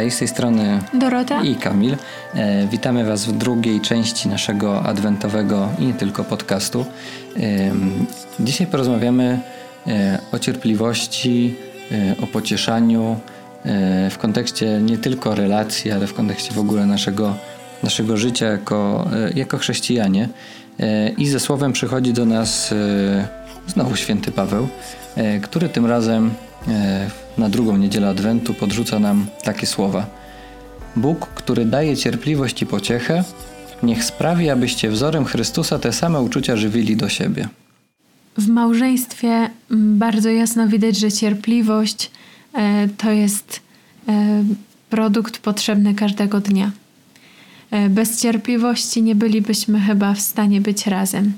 [0.00, 1.96] Hej, z tej strony Dorota i Kamil.
[2.34, 6.86] E, witamy Was w drugiej części naszego adwentowego i nie tylko podcastu.
[7.36, 7.72] E,
[8.40, 9.40] dzisiaj porozmawiamy
[9.86, 11.54] e, o cierpliwości,
[11.92, 13.16] e, o pocieszaniu
[13.64, 17.34] e, w kontekście nie tylko relacji, ale w kontekście w ogóle naszego,
[17.82, 20.28] naszego życia jako, e, jako chrześcijanie.
[21.18, 22.74] I ze słowem przychodzi do nas
[23.66, 24.68] znowu święty Paweł,
[25.42, 26.30] który tym razem
[27.38, 30.06] na drugą niedzielę Adwentu podrzuca nam takie słowa.
[30.96, 33.24] Bóg, który daje cierpliwość i pociechę,
[33.82, 37.48] niech sprawi, abyście wzorem Chrystusa te same uczucia żywili do siebie.
[38.38, 39.28] W małżeństwie
[39.70, 42.10] mm, bardzo jasno widać, że cierpliwość
[42.54, 43.60] e, to jest
[44.08, 44.44] e,
[44.90, 46.70] produkt potrzebny każdego dnia.
[47.70, 51.32] E, bez cierpliwości nie bylibyśmy chyba w stanie być razem.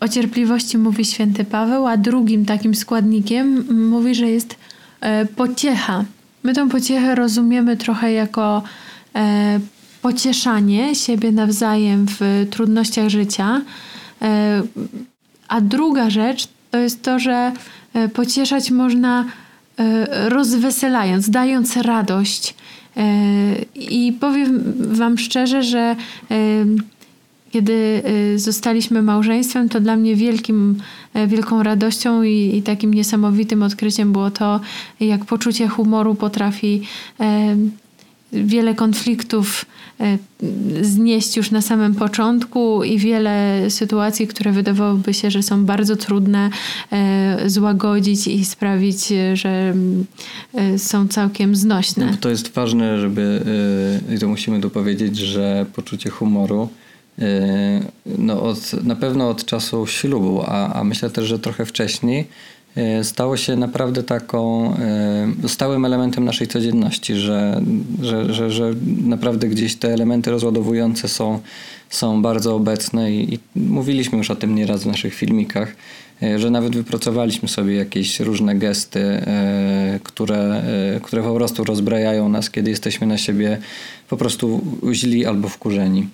[0.00, 4.56] O cierpliwości mówi święty Paweł, a drugim takim składnikiem mówi, że jest
[5.00, 6.04] e, pociecha.
[6.42, 8.62] My tą pociechę rozumiemy trochę jako
[9.14, 9.60] e,
[10.02, 13.60] pocieszanie siebie nawzajem w trudnościach życia.
[14.22, 14.62] E,
[15.48, 17.52] a druga rzecz to jest to, że
[18.14, 19.24] pocieszać można
[20.28, 22.54] rozweselając, dając radość.
[23.74, 25.96] I powiem Wam szczerze, że
[27.50, 28.02] kiedy
[28.34, 30.76] y, zostaliśmy małżeństwem, to dla mnie wielkim,
[31.14, 34.60] e, wielką radością i, i, takim niesamowitym odkryciem było to,
[35.00, 36.82] jak poczucie humoru potrafi
[37.20, 37.56] e,
[38.32, 39.64] wiele konfliktów
[40.00, 40.18] e,
[40.82, 46.50] znieść już na samym początku i wiele sytuacji, które wydawałoby się, że są bardzo trudne,
[47.46, 49.74] złagodzić i sprawić, że
[50.76, 52.06] są całkiem znośne.
[52.10, 53.42] No to jest ważne, żeby,
[54.16, 56.68] i to musimy tu powiedzieć, że poczucie humoru
[58.18, 62.26] no od, na pewno od czasu ślubu, a, a myślę też, że trochę wcześniej
[62.76, 64.74] yy, stało się naprawdę taką
[65.42, 67.60] yy, stałym elementem naszej codzienności, że,
[68.02, 71.40] że, że, że naprawdę gdzieś te elementy rozładowujące są,
[71.90, 75.76] są bardzo obecne i, i mówiliśmy już o tym nieraz w naszych filmikach,
[76.36, 79.22] że nawet wypracowaliśmy sobie jakieś różne gesty,
[80.02, 80.62] które,
[81.02, 83.58] które po prostu rozbrajają nas, kiedy jesteśmy na siebie
[84.08, 84.60] po prostu
[84.92, 86.08] źli albo wkurzeni.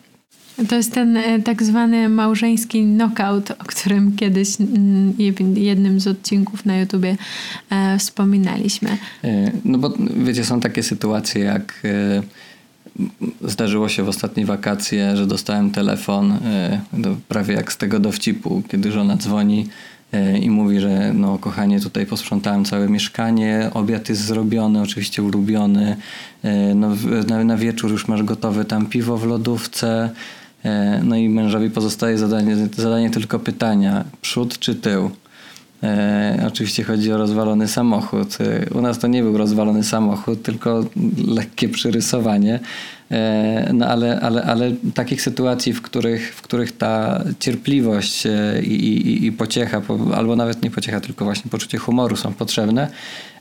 [0.69, 4.49] To jest ten e, tak zwany małżeński knockout, o którym kiedyś
[5.55, 7.17] jednym z odcinków na YouTubie
[7.71, 8.99] e, wspominaliśmy.
[9.25, 11.83] E, no bo wiecie, są takie sytuacje jak
[13.45, 16.39] zdarzyło się w ostatniej wakacje, że dostałem telefon
[17.29, 19.67] prawie jak z tego dowcipu, kiedy żona dzwoni
[20.43, 25.97] i mówi, że no kochanie, tutaj posprzątałem całe mieszkanie, obiad jest zrobiony, oczywiście ulubiony,
[26.75, 26.91] no,
[27.27, 30.11] na, na wieczór już masz gotowe tam piwo w lodówce,
[31.03, 35.11] no i mężowi pozostaje zadanie, zadanie tylko pytania, przód czy tył.
[35.85, 38.39] E, oczywiście chodzi o rozwalony samochód.
[38.41, 40.85] E, u nas to nie był rozwalony samochód, tylko
[41.27, 42.61] lekkie przyrysowanie.
[43.11, 48.75] E, no ale, ale, ale takich sytuacji, w których, w których ta cierpliwość e, i,
[48.75, 49.83] i, i pociecha,
[50.15, 53.34] albo nawet nie pociecha, tylko właśnie poczucie humoru są potrzebne, e,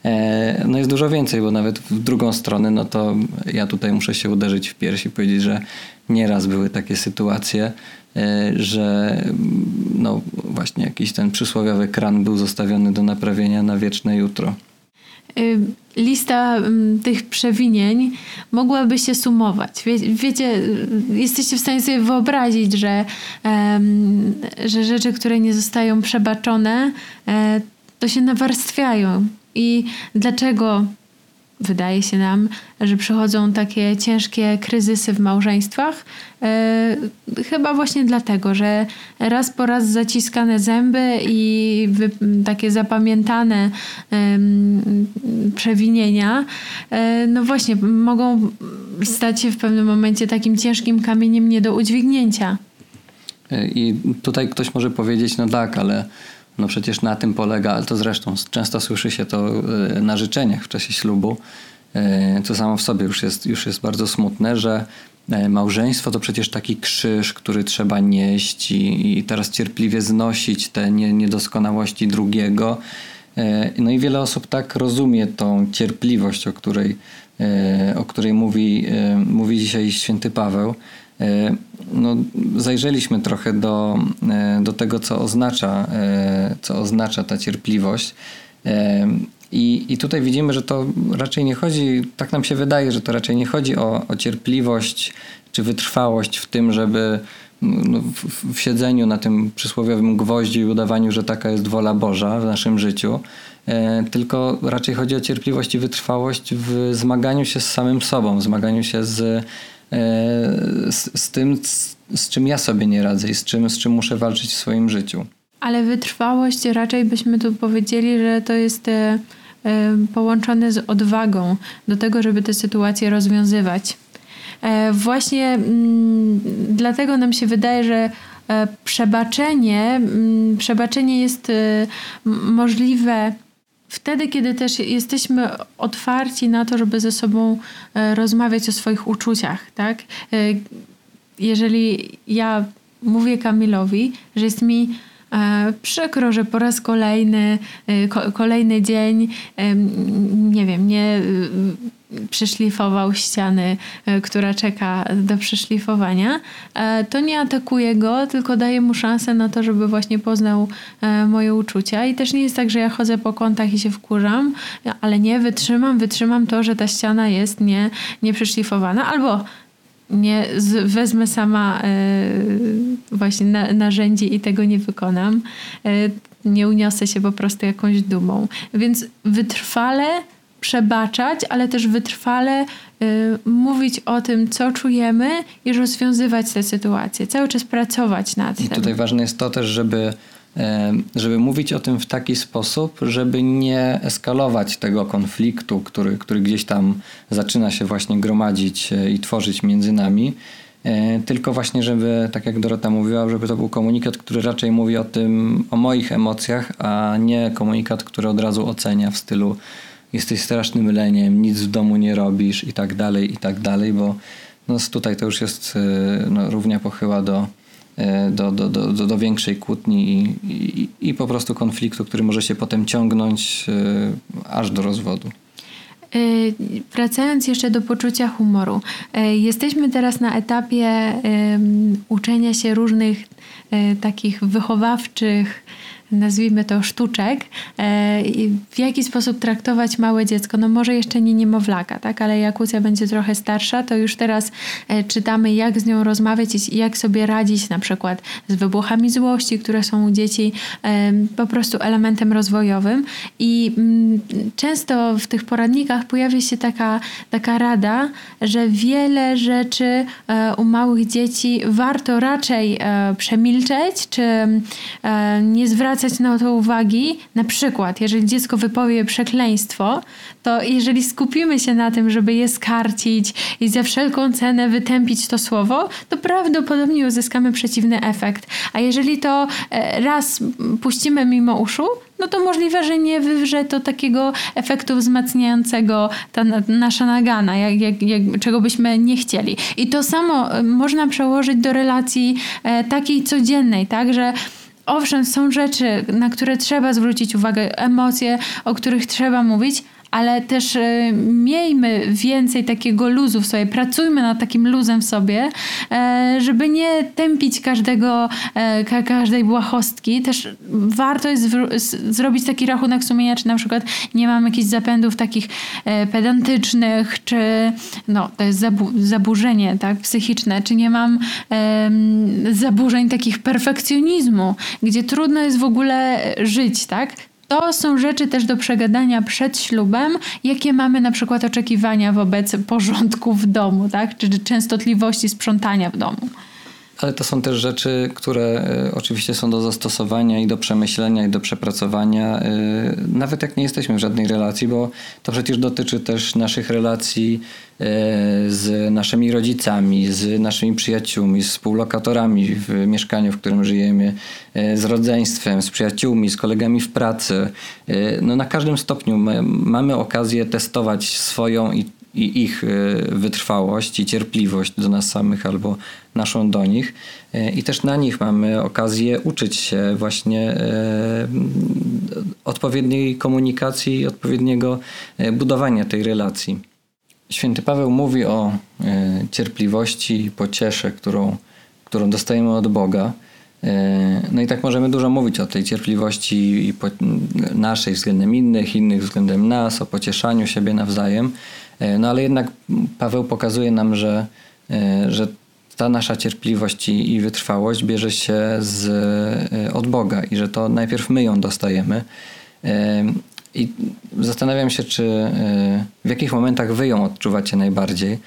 [0.65, 3.15] no jest dużo więcej, bo nawet w drugą stronę, no to
[3.53, 5.61] ja tutaj muszę się uderzyć w piersi i powiedzieć, że
[6.09, 7.71] nieraz były takie sytuacje,
[8.55, 9.17] że
[9.95, 14.55] no właśnie jakiś ten przysłowiowy kran był zostawiony do naprawienia na wieczne jutro.
[15.39, 15.59] Y,
[15.95, 16.57] lista
[17.03, 18.11] tych przewinień
[18.51, 19.83] mogłaby się sumować.
[19.85, 20.61] Wie, wiecie,
[21.09, 23.05] jesteście w stanie sobie wyobrazić, że,
[24.65, 26.91] że rzeczy, które nie zostają przebaczone,
[27.27, 27.61] e,
[27.99, 29.25] to się nawarstwiają.
[29.55, 30.85] I dlaczego
[31.63, 32.49] wydaje się nam,
[32.81, 36.05] że przychodzą takie ciężkie kryzysy w małżeństwach.
[36.41, 36.97] E,
[37.49, 38.85] chyba właśnie dlatego, że
[39.19, 41.89] raz po raz zaciskane zęby i
[42.45, 43.69] takie zapamiętane
[45.55, 46.45] przewinienia,
[46.89, 48.51] e, no właśnie, mogą
[49.03, 52.57] stać się w pewnym momencie takim ciężkim kamieniem nie do udźwignięcia.
[53.51, 56.05] E, I tutaj ktoś może powiedzieć, no tak, ale
[56.57, 59.51] no przecież na tym polega, ale to zresztą często słyszy się to
[60.01, 61.37] na życzeniach w czasie ślubu,
[62.43, 64.85] co samo w sobie już jest, już jest bardzo smutne, że
[65.31, 70.91] e, małżeństwo to przecież taki krzyż, który trzeba nieść i, i teraz cierpliwie znosić te
[70.91, 72.77] nie, niedoskonałości drugiego.
[73.37, 76.97] E, no i wiele osób tak rozumie tą cierpliwość, o której,
[77.39, 78.85] e, o której mówi,
[79.25, 80.75] mówi dzisiaj święty Paweł.
[81.93, 82.15] No,
[82.57, 83.99] zajrzeliśmy trochę do,
[84.61, 85.87] do tego, co oznacza,
[86.61, 88.15] co oznacza ta cierpliwość.
[89.51, 93.11] I, I tutaj widzimy, że to raczej nie chodzi, tak nam się wydaje, że to
[93.11, 95.13] raczej nie chodzi o, o cierpliwość
[95.51, 97.19] czy wytrwałość w tym, żeby
[97.61, 102.39] no, w, w, siedzeniu na tym przysłowiowym gwoździu i udawaniu, że taka jest wola Boża
[102.39, 103.19] w naszym życiu,
[104.11, 108.83] tylko raczej chodzi o cierpliwość i wytrwałość w zmaganiu się z samym sobą, w zmaganiu
[108.83, 109.45] się z,
[110.89, 113.91] z, z tym, z, z czym ja sobie nie radzę i z czym, z czym
[113.91, 115.25] muszę walczyć w swoim życiu.
[115.59, 119.19] Ale wytrwałość raczej byśmy tu powiedzieli, że to jest e,
[119.65, 121.55] e, połączone z odwagą
[121.87, 123.97] do tego, żeby te sytuacje rozwiązywać.
[124.61, 128.09] E, właśnie mm, dlatego nam się wydaje, że
[128.85, 131.51] przebaczenie, mm, przebaczenie jest
[132.45, 133.33] możliwe
[133.93, 137.59] wtedy, kiedy też jesteśmy otwarci na to, żeby ze sobą
[138.15, 140.03] rozmawiać o swoich uczuciach, tak?
[141.39, 142.65] Jeżeli ja
[143.01, 145.12] mówię Kamilowi, że jest mi E,
[145.81, 149.27] przykro, że po raz kolejny, e, kolejny dzień,
[149.57, 149.75] e,
[150.35, 151.21] nie wiem, nie
[152.29, 153.77] przeszlifował ściany,
[154.23, 156.39] która czeka do przeszlifowania,
[157.09, 160.67] to nie atakuje go, tylko daje mu szansę na to, żeby właśnie poznał
[161.27, 162.05] moje uczucia.
[162.05, 164.53] I też nie jest tak, że ja chodzę po kątach i się wkurzam,
[165.01, 167.89] ale nie wytrzymam, wytrzymam to, że ta ściana jest nie,
[168.21, 169.05] nie przeszlifowana.
[169.05, 169.43] Albo
[170.09, 171.87] nie z, wezmę sama e,
[173.11, 175.41] właśnie na, narzędzie i tego nie wykonam.
[175.85, 175.89] E,
[176.45, 178.47] nie uniosę się po prostu jakąś dumą.
[178.73, 180.05] Więc wytrwale
[180.61, 182.65] przebaczać, ale też wytrwale e,
[183.45, 185.29] mówić o tym, co czujemy
[185.65, 187.27] i rozwiązywać te sytuacje.
[187.27, 188.71] Cały czas pracować nad I tym.
[188.71, 190.13] I tutaj ważne jest to też, żeby
[191.15, 196.65] żeby mówić o tym w taki sposób, żeby nie eskalować tego konfliktu, który, który gdzieś
[196.65, 197.01] tam
[197.31, 200.33] zaczyna się właśnie gromadzić e, i tworzyć między nami.
[200.83, 204.97] E, tylko właśnie, żeby, tak jak Dorota mówiła, żeby to był komunikat, który raczej mówi
[204.97, 209.57] o tym, o moich emocjach, a nie komunikat, który od razu ocenia w stylu
[210.13, 214.15] jesteś strasznym leniem, nic w domu nie robisz i tak dalej, i tak dalej, bo
[214.67, 217.47] no tutaj to już jest e, no, równia pochyła do,
[218.31, 222.55] do, do, do, do, większej kłótni i, i, i po prostu konfliktu, który może się
[222.55, 225.27] potem ciągnąć e, aż do rozwodu.
[225.27, 226.19] E,
[226.93, 228.81] wracając jeszcze do poczucia humoru.
[229.33, 231.13] Jesteśmy teraz na etapie
[232.09, 233.17] uczenia się różnych
[234.01, 235.63] takich wychowawczych
[236.13, 237.45] nazwijmy to sztuczek,
[237.79, 238.23] e,
[238.69, 240.57] w jaki sposób traktować małe dziecko.
[240.57, 242.21] No może jeszcze nie niemowlaka, tak?
[242.21, 244.51] ale jak Łucja będzie trochę starsza, to już teraz
[244.87, 249.59] e, czytamy, jak z nią rozmawiać i jak sobie radzić na przykład z wybuchami złości,
[249.59, 250.51] które są u dzieci
[250.83, 253.05] e, po prostu elementem rozwojowym.
[253.39, 254.19] I mm,
[254.55, 258.09] często w tych poradnikach pojawia się taka, taka rada,
[258.41, 260.05] że wiele rzeczy
[260.57, 262.79] u małych dzieci warto raczej
[263.17, 264.23] przemilczeć, czy
[265.41, 267.19] nie zwracać zwracać na to uwagi.
[267.35, 270.01] Na przykład, jeżeli dziecko wypowie przekleństwo,
[270.43, 275.37] to jeżeli skupimy się na tym, żeby je skarcić i za wszelką cenę wytępić to
[275.37, 278.47] słowo, to prawdopodobnie uzyskamy przeciwny efekt.
[278.73, 280.39] A jeżeli to e, raz
[280.81, 281.87] puścimy mimo uszu,
[282.19, 288.01] no to możliwe, że nie wywrze to takiego efektu wzmacniającego ta nasza nagana, jak, jak,
[288.01, 289.57] jak, czego byśmy nie chcieli.
[289.77, 294.33] I to samo e, można przełożyć do relacji e, takiej codziennej, tak, że
[294.85, 299.83] owszem, są rzeczy, na które trzeba zwrócić uwagę, emocje, o których trzeba mówić,
[300.13, 305.49] ale też e, miejmy więcej takiego luzu w sobie, pracujmy nad takim luzem w sobie,
[305.91, 310.21] e, żeby nie tępić każdego, e, każdej błahostki.
[310.21, 311.49] Też warto jest
[312.09, 313.83] zrobić taki rachunek sumienia, czy na przykład
[314.13, 315.47] nie mam jakichś zapędów takich
[316.11, 317.37] pedantycznych, czy
[318.07, 321.19] no, to jest zabu zaburzenie tak, psychiczne, czy nie mam
[322.51, 327.15] zaburzeń takich perfekcjonizmu, gdzie trudno jest w ogóle żyć, tak?
[327.47, 333.33] To są rzeczy też do przegadania przed ślubem, jakie mamy na przykład oczekiwania wobec porządku
[333.33, 334.17] w domu, tak?
[334.17, 336.29] czy częstotliwości sprzątania w domu.
[336.97, 341.29] Ale to są też rzeczy, które e, oczywiście są do zastosowania i do przemyślenia i
[341.29, 342.51] do przepracowania, e,
[343.13, 344.89] nawet jak nie jesteśmy w żadnej relacji, bo
[345.23, 347.39] to przecież dotyczy też naszych relacji
[347.79, 347.85] e,
[348.49, 354.13] z naszymi rodzicami, z naszymi przyjaciółmi, z współlokatorami w mieszkaniu, w którym żyjemy,
[354.75, 357.49] z rodzeństwem, z przyjaciółmi, z kolegami w pracy.
[358.21, 362.67] No na każdym stopniu mamy okazję testować swoją i i ich e,
[363.15, 365.77] wytrwałość i cierpliwość do nas samych albo
[366.15, 366.93] naszą do nich.
[367.33, 371.27] E, I też na nich mamy okazję uczyć się właśnie e,
[372.45, 374.79] odpowiedniej komunikacji i odpowiedniego
[375.33, 376.59] budowania tej relacji.
[377.29, 378.51] Święty Paweł mówi o
[379.31, 381.37] cierpliwości i pociesze, którą,
[381.85, 383.13] którą dostajemy od Boga.
[384.31, 386.73] No i tak możemy dużo mówić o tej cierpliwości
[387.55, 391.31] naszej względem innych, innych względem nas, o pocieszaniu siebie nawzajem.
[391.79, 392.51] E, no ale jednak
[392.99, 394.25] Paweł pokazuje nam, że,
[394.71, 395.27] e, że
[395.77, 398.85] ta nasza cierpliwość i, i wytrwałość bierze się z,
[399.53, 402.03] e, od Boga i że to najpierw my ją dostajemy.
[403.55, 403.69] I
[404.19, 405.31] zastanawiam się, czy
[406.05, 408.19] w jakich momentach wy ją odczuwacie najbardziej,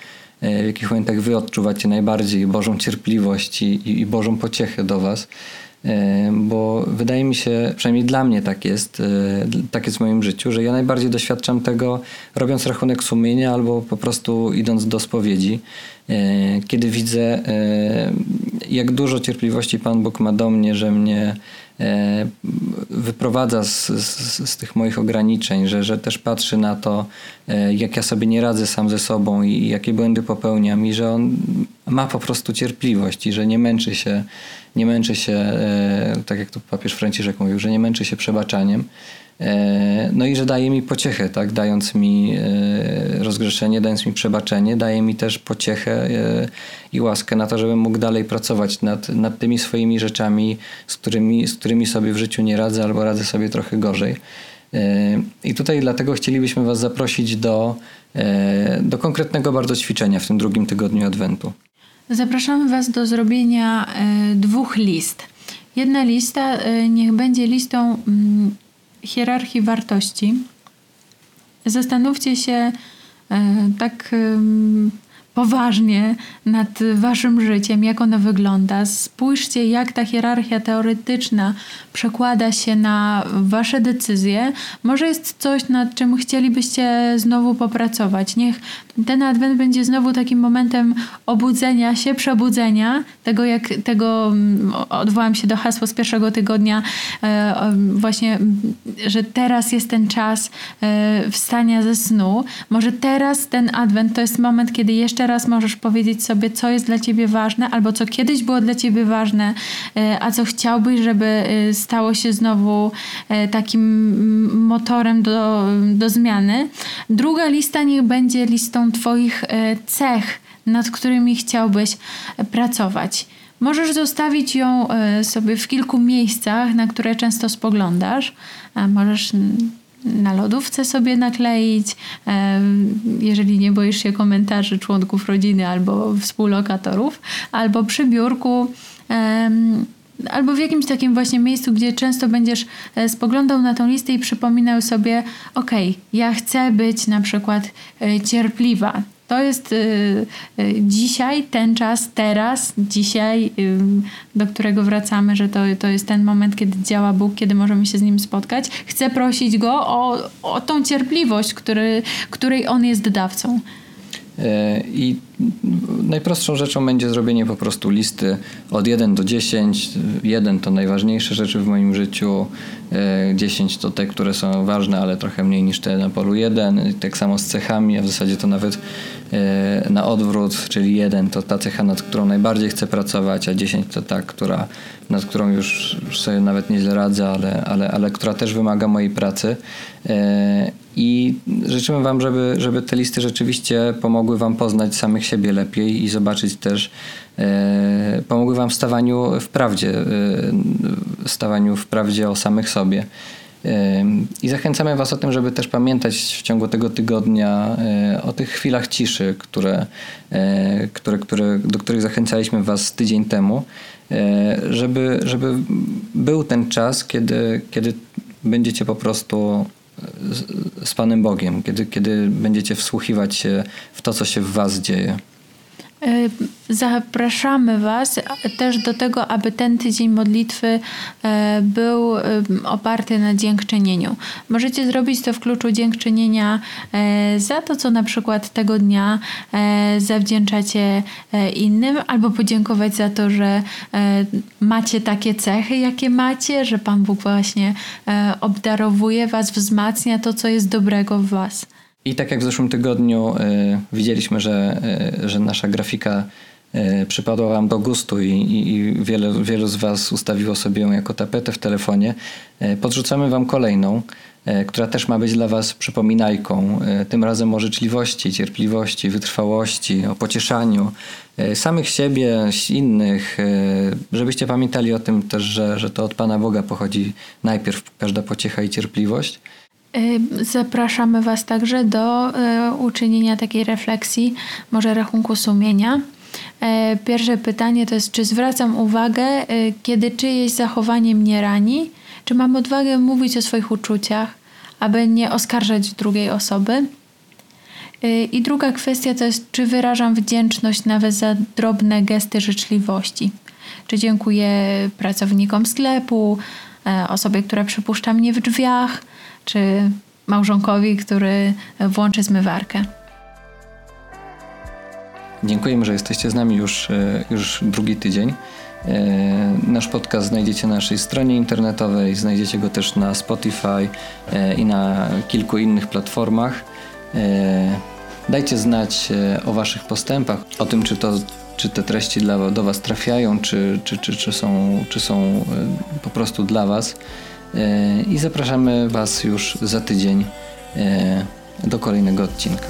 [0.42, 5.28] w jakich momentach wy odczuwacie najbardziej Bożą cierpliwość i, i Bożą pociechę do was.
[5.86, 10.22] E, bo wydaje mi się, przynajmniej dla mnie tak jest, e, tak jest w moim
[10.22, 12.00] życiu, że ja najbardziej doświadczam tego
[12.34, 15.60] robiąc rachunek sumienia albo po prostu idąc do spowiedzi,
[16.08, 16.14] e,
[16.68, 17.42] kiedy widzę
[18.70, 21.36] jak dużo cierpliwości Pan Bóg ma do mnie, że mnie
[22.90, 27.06] wyprowadza z, z, z, tych moich ograniczeń, że, że też patrzy na to,
[27.70, 31.36] jak ja sobie nie radzę sam ze sobą i jakie błędy popełniam i że On
[31.86, 34.24] ma po prostu cierpliwość i że nie męczy się
[34.76, 38.84] nie męczy się, e, tak jak tu papież Franciszek mówił, że nie męczy się przebaczaniem.
[39.40, 41.52] E, no i że daje mi pociechę, tak?
[41.52, 46.08] dając mi e, rozgrzeszenie, dając mi przebaczenie, daje mi też pociechę
[46.92, 51.46] i łaskę na to, żebym mógł dalej pracować nad, nad tymi swoimi rzeczami, z którymi,
[51.46, 54.16] z którymi sobie w życiu nie radzę albo radzę sobie trochę gorzej.
[55.44, 57.76] I tutaj dlatego chcielibyśmy Was zaprosić do,
[58.82, 61.52] do konkretnego bardzo ćwiczenia w tym drugim tygodniu Adwentu.
[62.10, 65.22] Zapraszamy Was do zrobienia e, dwóch list.
[65.76, 68.54] Jedna lista e, niech będzie listą mm,
[69.06, 70.34] hierarchii wartości.
[71.66, 72.72] Zastanówcie się e,
[73.78, 74.14] tak
[75.36, 76.14] poważnie
[76.46, 78.86] nad waszym życiem, jak ono wygląda.
[78.86, 81.54] Spójrzcie, jak ta hierarchia teoretyczna
[81.92, 84.52] przekłada się na wasze decyzje.
[84.82, 88.36] Może jest coś, nad czym chcielibyście znowu popracować.
[88.36, 88.60] Niech
[89.06, 90.94] ten adwent będzie znowu takim momentem
[91.26, 96.82] obudzenia się, przebudzenia, tego jak tego mm, odwołam się do hasła z pierwszego tygodnia,
[97.22, 98.38] e, właśnie,
[99.06, 100.50] że teraz jest ten czas
[100.82, 102.44] e, wstania ze snu.
[102.70, 106.86] Może teraz ten adwent to jest moment, kiedy jeszcze raz możesz powiedzieć sobie, co jest
[106.86, 109.54] dla ciebie ważne, albo co kiedyś było dla ciebie ważne,
[109.96, 111.42] e, a co chciałbyś, żeby
[111.72, 112.90] stało się znowu
[113.50, 116.68] takim motorem do, do zmiany.
[117.10, 121.96] Druga lista niech będzie listą Twoich e, cech, nad którymi chciałbyś
[122.50, 123.26] pracować.
[123.60, 128.34] Możesz zostawić ją e, sobie w kilku miejscach, na które często spoglądasz.
[128.88, 129.32] Możesz
[130.06, 131.96] na lodówce sobie nakleić,
[133.20, 137.20] jeżeli nie boisz się komentarzy członków rodziny albo współlokatorów,
[137.52, 138.68] albo przy biurku
[140.30, 144.18] albo w jakimś takim właśnie miejscu, gdzie często będziesz e, spoglądał na tą listę i
[144.18, 145.22] przypominał sobie,
[145.54, 145.70] ok,
[146.12, 147.70] ja chcę być na przykład
[148.00, 149.02] e, cierpliwa.
[149.28, 150.26] To jest y,
[150.58, 153.52] y, dzisiaj, ten czas, teraz, dzisiaj,
[154.34, 157.98] do którego wracamy, że to, to jest ten moment, kiedy działa Bóg, kiedy możemy się
[157.98, 158.68] z Nim spotkać.
[158.86, 163.60] Chcę prosić Go o, o tą cierpliwość, który, której On jest dawcą.
[164.38, 165.16] E, I
[166.06, 168.36] najprostszą rzeczą będzie zrobienie po prostu listy
[168.70, 169.90] od 1 do 10.
[170.22, 172.46] 1 to najważniejsze rzeczy w moim życiu,
[173.34, 176.94] 10 e, to te, które są ważne, ale trochę mniej niż te na polu 1.
[177.00, 178.78] Tak samo z cechami, a w zasadzie to nawet
[179.32, 183.86] e, na odwrót, czyli 1 to ta cecha, nad którą najbardziej chcę pracować, a 10
[183.94, 184.66] to ta, która,
[185.10, 189.56] nad którą już sobie nawet nieźle radzę, ale, ale, ale która też wymaga mojej pracy.
[190.96, 191.34] I
[191.66, 196.56] życzymy Wam, żeby, żeby te listy rzeczywiście pomogły Wam poznać samych siebie lepiej i zobaczyć
[196.56, 196.90] też,
[197.38, 200.04] e, pomogły Wam w stawaniu w prawdzie, e,
[201.26, 203.06] stawaniu w prawdzie o samych sobie.
[203.66, 204.04] E,
[204.42, 208.50] I zachęcamy Was o tym, żeby też pamiętać w ciągu tego tygodnia e, o tych
[208.50, 209.86] chwilach ciszy, które,
[210.30, 213.62] e, które, które, do których zachęcaliśmy Was tydzień temu,
[214.70, 215.54] żeby, żeby
[216.14, 217.94] był ten czas, kiedy, kiedy
[218.44, 219.66] będziecie po prostu
[220.82, 225.18] z, Panem Bogiem, kiedy, kiedy będziecie wsłuchiwać się w to, co się w Was dzieje.
[226.06, 226.28] E,
[226.68, 228.20] zapraszamy Was
[228.58, 230.80] też do tego, aby ten tydzień modlitwy
[231.22, 232.22] e, był e,
[232.64, 234.16] oparty na dziękczynieniu.
[234.48, 236.60] Możecie zrobić to w kluczu dziękczynienia
[237.36, 239.18] za to, co na przykład tego dnia
[239.98, 241.02] zawdzięczacie
[241.54, 243.62] innym, albo podziękować za to, że
[244.60, 247.74] macie takie cechy, jakie macie, że Pan Bóg właśnie
[248.40, 251.66] obdarowuje Was, wzmacnia to, co jest dobrego w Was.
[252.06, 254.80] I tak jak w zeszłym tygodniu y, widzieliśmy, że,
[255.24, 256.24] y, że nasza grafika
[256.74, 260.92] y, przypadła Wam do gustu i, i, i wiele, wielu z Was ustawiło sobie ją
[260.92, 262.14] jako tapetę w telefonie,
[262.80, 264.02] podrzucamy Wam kolejną,
[264.66, 270.92] która też ma być dla Was przypominajką, tym razem o życzliwości, cierpliwości, wytrwałości, o pocieszaniu
[271.54, 273.36] samych siebie, innych,
[274.12, 277.12] żebyście pamiętali o tym też, że, że to od Pana Boga pochodzi
[277.44, 279.40] najpierw każda pociecha i cierpliwość.
[280.40, 284.34] Zapraszamy Was także do y, uczynienia takiej refleksji,
[284.72, 285.96] może rachunku sumienia.
[285.96, 289.26] Y, pierwsze pytanie to jest, czy zwracam uwagę,
[289.82, 291.90] kiedy czyjeś zachowanie mnie rani?
[292.24, 294.46] Czy mam odwagę mówić o swoich uczuciach?
[294.80, 296.86] aby nie oskarżać drugiej osoby.
[298.32, 303.30] I druga kwestia to jest, czy wyrażam wdzięczność nawet za drobne gesty życzliwości.
[303.86, 304.50] Czy dziękuję
[304.98, 306.38] pracownikom sklepu,
[306.86, 309.02] e, osobie, która przypuszcza mnie w drzwiach,
[309.46, 309.90] czy
[310.26, 312.84] małżonkowi, który włączy zmywarkę.
[315.44, 318.34] Dziękujemy, że jesteście z nami już, e, już drugi tydzień.
[318.84, 318.94] E,
[319.66, 323.88] nasz podcast znajdziecie na naszej stronie internetowej, znajdziecie go też na Spotify
[324.32, 326.64] e, i na kilku innych platformach.
[328.28, 329.08] Dajcie znać
[329.46, 331.12] o Waszych postępach, o tym, czy, to,
[331.56, 335.44] czy te treści dla, do Was trafiają, czy, czy, czy, czy, są, czy są
[336.02, 336.94] po prostu dla Was.
[338.06, 340.24] I zapraszamy Was już za tydzień
[341.64, 342.66] do kolejnego odcinka.